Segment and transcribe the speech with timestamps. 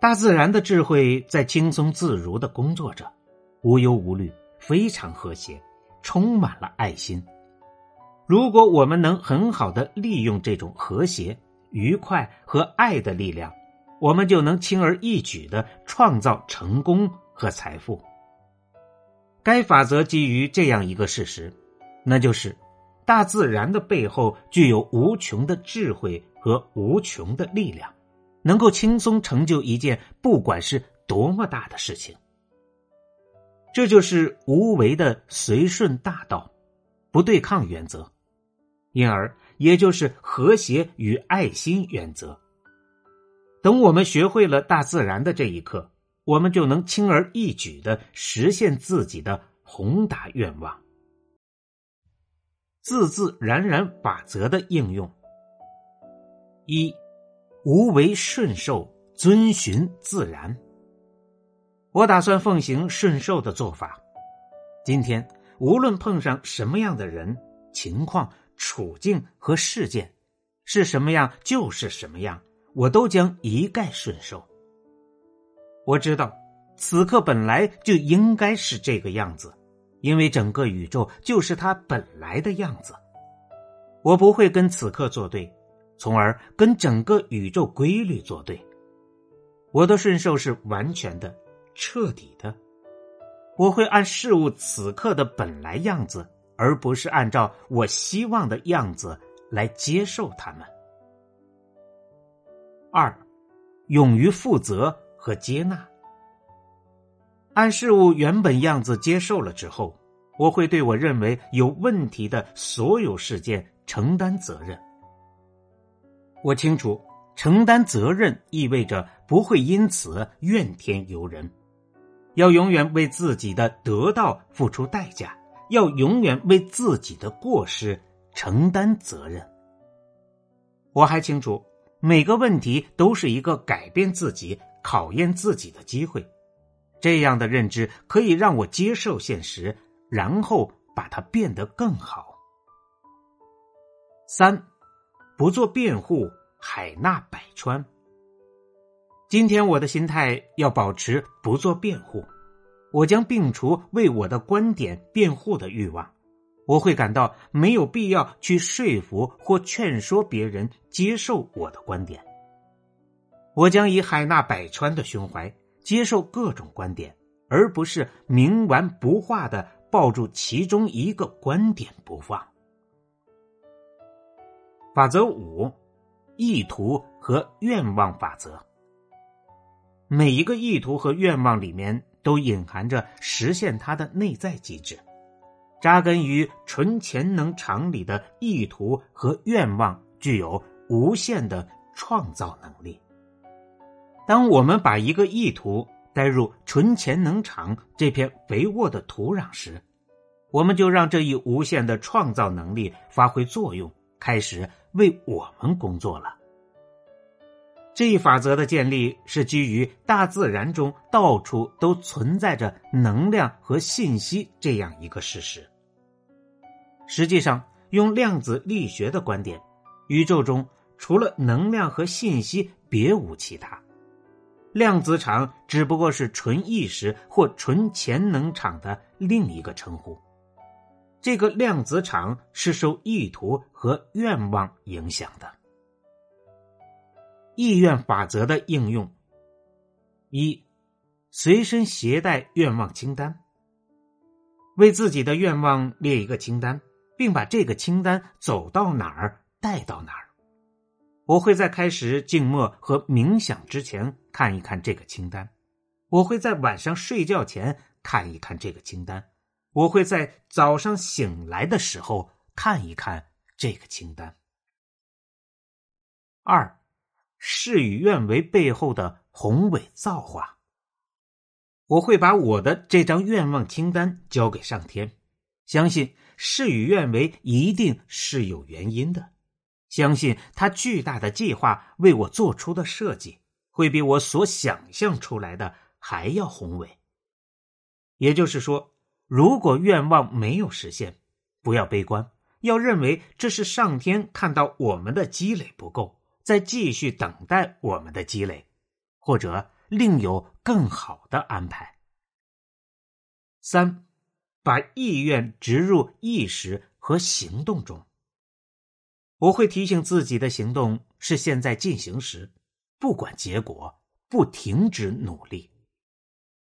[0.00, 3.04] 大自然的智慧在轻松自如的工作着，
[3.62, 5.60] 无忧无虑，非常和谐，
[6.02, 7.20] 充满了爱心。
[8.24, 11.36] 如果我们能很好的利用这种和谐、
[11.72, 13.52] 愉快和爱的力量，
[14.00, 18.00] 我们就能轻而易举的创造成功和财富。
[19.42, 21.52] 该法则基于这样一个事实，
[22.04, 22.56] 那就是
[23.04, 27.92] 大自然的背后具有无穷的智慧和无穷的力量。
[28.48, 32.16] 能够轻松成就一件不管是多么大的事情，
[33.74, 36.50] 这就是无为的随顺大道，
[37.10, 38.10] 不对抗原则，
[38.92, 42.40] 因而也就是和谐与爱心原则。
[43.62, 45.90] 等我们学会了大自然的这一刻，
[46.24, 50.74] 我们就能轻而易举的实现自己的宏大愿望。
[52.80, 55.12] 自自然然法则的应用
[56.64, 56.94] 一。
[57.64, 60.56] 无为顺受，遵循自然。
[61.92, 64.00] 我打算奉行顺受的做法。
[64.84, 65.26] 今天
[65.58, 67.36] 无论碰上什么样的人、
[67.72, 70.10] 情况、处境和事件，
[70.64, 72.40] 是什么样就是什么样，
[72.74, 74.42] 我都将一概顺受。
[75.84, 76.32] 我知道，
[76.76, 79.52] 此刻本来就应该是这个样子，
[80.00, 82.94] 因为整个宇宙就是它本来的样子。
[84.02, 85.52] 我不会跟此刻作对。
[85.98, 88.58] 从而跟整个宇宙规律作对。
[89.72, 91.34] 我的顺受是完全的、
[91.74, 92.54] 彻底的。
[93.58, 96.26] 我会按事物此刻的本来样子，
[96.56, 99.18] 而不是按照我希望的样子
[99.50, 100.62] 来接受它们。
[102.92, 103.14] 二，
[103.88, 105.86] 勇于负责和接纳。
[107.54, 109.98] 按事物原本样子接受了之后，
[110.38, 114.78] 我会对我认为有问题的所有事件承担责任。
[116.44, 117.00] 我清楚，
[117.34, 121.50] 承担责任意味着不会因此怨天尤人，
[122.34, 125.36] 要永远为自己的得到付出代价，
[125.70, 128.00] 要永远为自己的过失
[128.34, 129.44] 承担责任。
[130.92, 131.64] 我还清楚，
[132.00, 136.24] 每个问题都是一个改变自己、考验自己的机会。
[137.00, 139.76] 这样的认知可以让我接受现实，
[140.08, 142.34] 然后把它变得更好。
[144.28, 144.67] 三。
[145.38, 146.28] 不做辩护，
[146.58, 147.84] 海纳百川。
[149.28, 152.24] 今天我的心态要保持不做辩护，
[152.92, 156.10] 我将摒除为我的观点辩护的欲望。
[156.66, 162.20] 我会感到没有必要去说服或劝说别人接受我的观点。
[163.54, 167.14] 我将以海纳百川的胸怀接受各种观点，
[167.48, 172.44] 而不是冥顽不化的抱住其中一个观点不放。
[174.98, 175.70] 法则五：
[176.34, 178.60] 意图和愿望法则。
[180.08, 184.98] 每一个意图和愿望里面都隐含着实现它的内在机制。
[185.80, 193.00] 扎根于纯潜能场里的意图和愿望具有无限的创造能力。
[194.26, 199.80] 当我们把一个意图带入纯潜能场这片肥沃的土壤时，
[200.50, 203.88] 我们就让这一无限的创造能力发挥作用，
[204.18, 204.68] 开始。
[204.92, 206.34] 为我们工作了。
[207.94, 215.68] 这一法则的建立是基于大自然中到处都存在着能量和信息这样一个事实。
[217.08, 217.60] 实际上，
[217.90, 219.60] 用量子力学的观点，
[220.08, 220.64] 宇宙中
[220.96, 223.76] 除了能量和信息，别无其他。
[224.72, 230.16] 量子场只不过是纯意识或纯潜能场的另一个称呼。
[231.20, 235.52] 这个量子场是受意图和愿望影响的。
[237.56, 239.12] 意愿法则的应用：
[240.30, 240.62] 一、
[241.30, 243.40] 随身携带愿望清单，
[244.76, 246.80] 为自己的愿望列一个清单，
[247.16, 250.28] 并把这个清单走到哪儿带到哪儿。
[251.26, 255.50] 我会在开始静默和冥想之前看一看这个清单，
[256.08, 259.22] 我会在晚上睡觉前看一看这个清单。
[259.78, 264.36] 我会在早上醒来的时候看一看这个清单。
[266.42, 266.80] 二，
[267.36, 270.58] 事与愿违背后的宏伟造化。
[271.86, 275.12] 我会把我的这张愿望清单交给上天，
[275.64, 279.30] 相信事与愿违一定是有原因的，
[279.88, 283.38] 相信他巨大的计划为我做出的设计
[283.70, 286.98] 会比我所想象出来的还要宏伟。
[288.16, 288.97] 也就是说，
[289.28, 291.20] 如果愿望没有实现，
[291.62, 292.32] 不要悲观，
[292.62, 298.66] 要认为这是上天看到我们的积累不够，再继续等待我们的积累，
[299.20, 299.70] 或者。
[299.90, 301.96] 另有更好的安排。
[303.62, 304.04] 三，
[304.62, 308.04] 把意愿植入意识和行动中。
[309.38, 312.52] 我会提醒自己的行动是现在进行时，
[312.98, 313.98] 不管结果，
[314.28, 315.70] 不停止努力。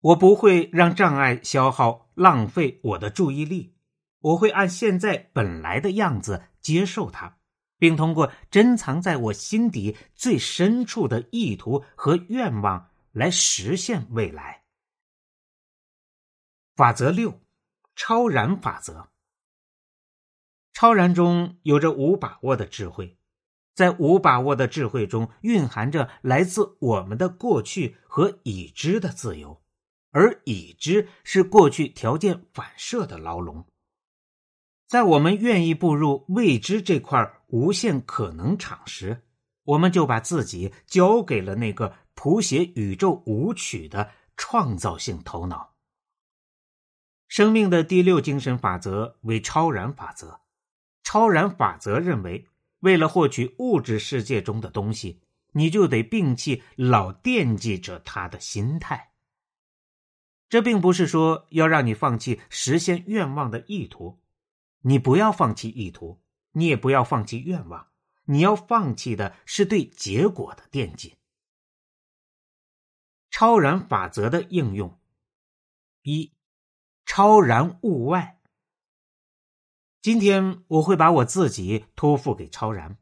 [0.00, 3.74] 我不会让障碍消耗、浪费我的注意力。
[4.20, 7.38] 我会按现在本来的样子接受它，
[7.78, 12.90] 并通过珍藏在我心底最深处的意图和愿望。
[13.14, 14.64] 来实现未来。
[16.74, 17.40] 法则六：
[17.94, 19.08] 超然法则。
[20.72, 23.16] 超然中有着无把握的智慧，
[23.72, 29.62] 在无把握的智慧中蕴含着来自我们的过去和已知的自由，
[30.14, 33.66] 而已知是过去条件反射的牢笼。
[34.86, 39.24] 在我们愿意步入未知这块无限可能场时，
[39.64, 41.96] 我们就把自己交给了那个。
[42.16, 45.74] 谱写宇宙舞曲的创造性头脑。
[47.26, 50.40] 生命的第六精神法则为超然法则。
[51.02, 52.46] 超然法则认为，
[52.78, 55.22] 为了获取物质世界中的东西，
[55.54, 59.13] 你就得摒弃老惦记着他的心态。
[60.54, 64.20] 这并不是说要让你放弃实现愿望的意图，
[64.82, 66.22] 你不要放弃意图，
[66.52, 67.88] 你也不要放弃愿望，
[68.26, 71.16] 你要放弃的是对结果的惦记。
[73.32, 74.96] 超然法则的应用：
[76.02, 76.32] 一、
[77.04, 78.40] 超然物外。
[80.00, 82.96] 今天我会把我自己托付给超然，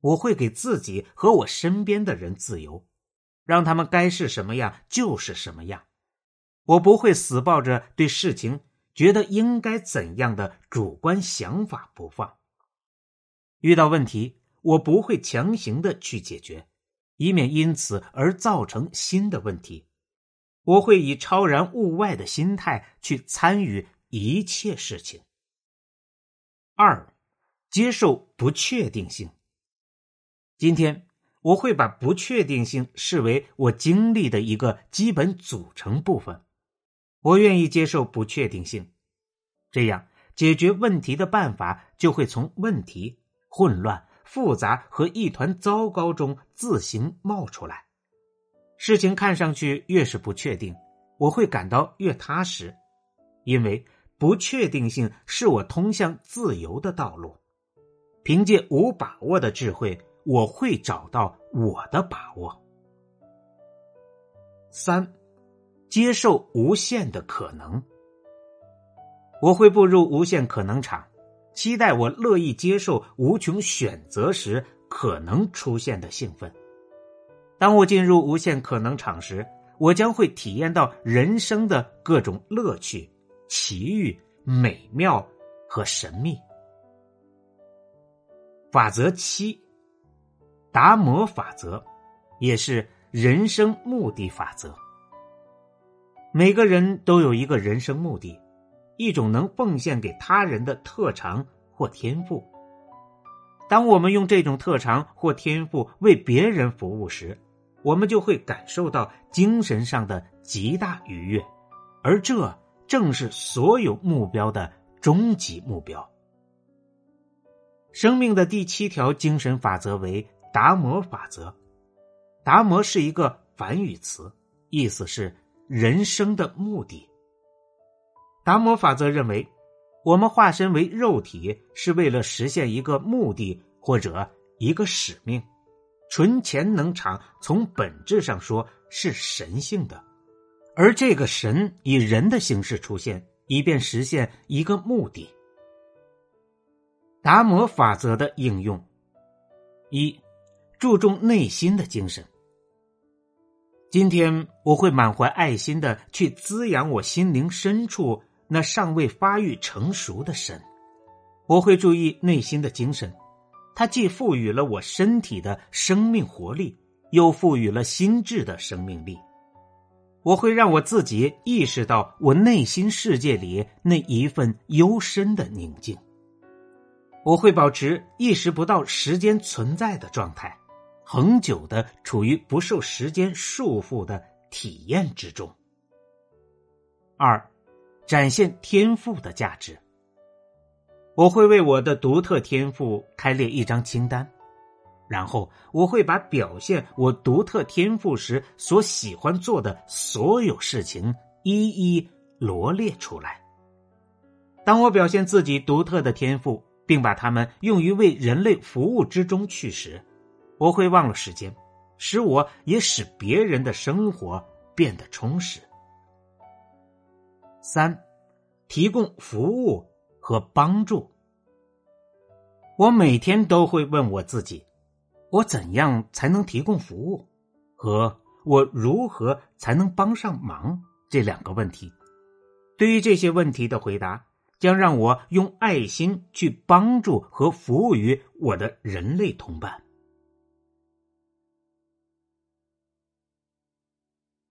[0.00, 2.84] 我会给自己和我身边的人自由，
[3.44, 5.84] 让他们该是什么样就是什么样。
[6.66, 8.60] 我不会死抱着对事情
[8.94, 12.38] 觉得应该怎样的主观想法不放。
[13.60, 16.68] 遇到问题，我不会强行的去解决。
[17.18, 19.86] 以免因此而造成新的问题，
[20.64, 25.22] 我会以超然物外的心态去参与一切事情。
[26.74, 27.14] 二，
[27.70, 29.30] 接受不确定性。
[30.58, 31.06] 今天
[31.40, 36.44] 我会把不确定性视为我经历的一个基本组成部分。
[37.26, 38.88] 我愿意接受不确定性，
[39.72, 40.06] 这样
[40.36, 43.18] 解决问题的办法就会从问题
[43.48, 44.06] 混乱。
[44.22, 47.84] 复杂和一团糟糕中自行冒出来，
[48.76, 50.74] 事情看上去越是不确定，
[51.16, 52.74] 我会感到越踏实，
[53.44, 53.84] 因为
[54.18, 57.36] 不确定性是我通向自由的道路。
[58.24, 62.60] 凭借无把握的智慧，我会找到我的把握。
[64.72, 65.14] 三，
[65.96, 67.82] 接受无限的可能，
[69.40, 71.02] 我会步入无限可能场。
[71.54, 76.52] 期待我乐意接受无穷选择时可能出现的兴奋。
[77.58, 79.46] 当我进入无限可能场时，
[79.78, 83.10] 我将会体验到人生的各种乐趣、
[83.48, 85.26] 奇遇、美妙
[85.66, 86.36] 和神秘。
[88.70, 89.58] 法则七，
[90.70, 91.82] 达摩法则，
[92.38, 94.76] 也是人生目的法则。
[96.36, 98.38] 每个人都有一个人生目的。
[98.98, 102.46] 一种能奉献给他人的特长或天赋。
[103.70, 107.38] 当我们用这种特长或天赋为别人服务时，
[107.82, 111.42] 我们就会感受到精神上的极大愉悦，
[112.02, 112.54] 而这
[112.86, 116.06] 正是所有目标的终极目标。
[117.92, 121.54] 生命的第七条精神法则为达摩法则。
[122.44, 124.30] 达摩是一个反语词，
[124.68, 125.34] 意思是
[125.68, 127.08] 人生的目的。
[128.44, 129.46] 达摩法则认为，
[130.04, 135.42] 我们化身为肉体是为了实现一个目的或者一个使命。
[136.08, 140.00] 纯潜能场从本质上说是神性的，
[140.76, 145.28] 而这个神以人的形式出现，以便实现一个目的。
[147.22, 148.80] 达摩法则的应用：
[149.90, 150.16] 一、
[150.78, 152.24] 注重内心的精神。
[153.96, 158.22] 今天我会满怀爱心的去滋养我心灵深处。
[158.46, 160.60] 那尚未发育成熟的神，
[161.46, 163.10] 我会注意内心的精神，
[163.74, 166.76] 它既赋予了我身体的生命活力，
[167.10, 169.18] 又赋予了心智的生命力。
[170.22, 175.96] 我会让我自己意识到我内心世界里那一份幽深的宁静。
[177.24, 180.54] 我会保持意识不到时间存在的状态，
[181.08, 184.20] 恒久的处于不受时间束缚的
[184.50, 185.48] 体验之中。
[187.16, 187.40] 二，
[188.08, 189.78] 展现天赋的价值。
[191.14, 194.28] 我会为我的独特天赋开列一张清单。
[195.08, 202.10] 然后我会把表现我独特天赋时所喜欢做的所有事情一一
[202.40, 203.40] 罗列出来。
[204.64, 210.04] 当我表现自己独特的天赋，并把它们用于为人类服务之中去时，
[210.58, 211.54] 我会忘了时间，
[211.98, 214.42] 使我也使别人的生活
[214.74, 215.60] 变得充实。
[217.60, 218.04] 三，
[218.68, 219.84] 提供服务
[220.20, 221.10] 和帮助。
[222.78, 224.64] 我每天都会问我自己。
[225.30, 227.26] 我怎样才能提供服务，
[227.74, 231.92] 和我如何才能帮上忙这两个问题？
[232.78, 234.24] 对于这些问题的回答，
[234.60, 239.82] 将让我用爱心去帮助和服务于我的人类同伴。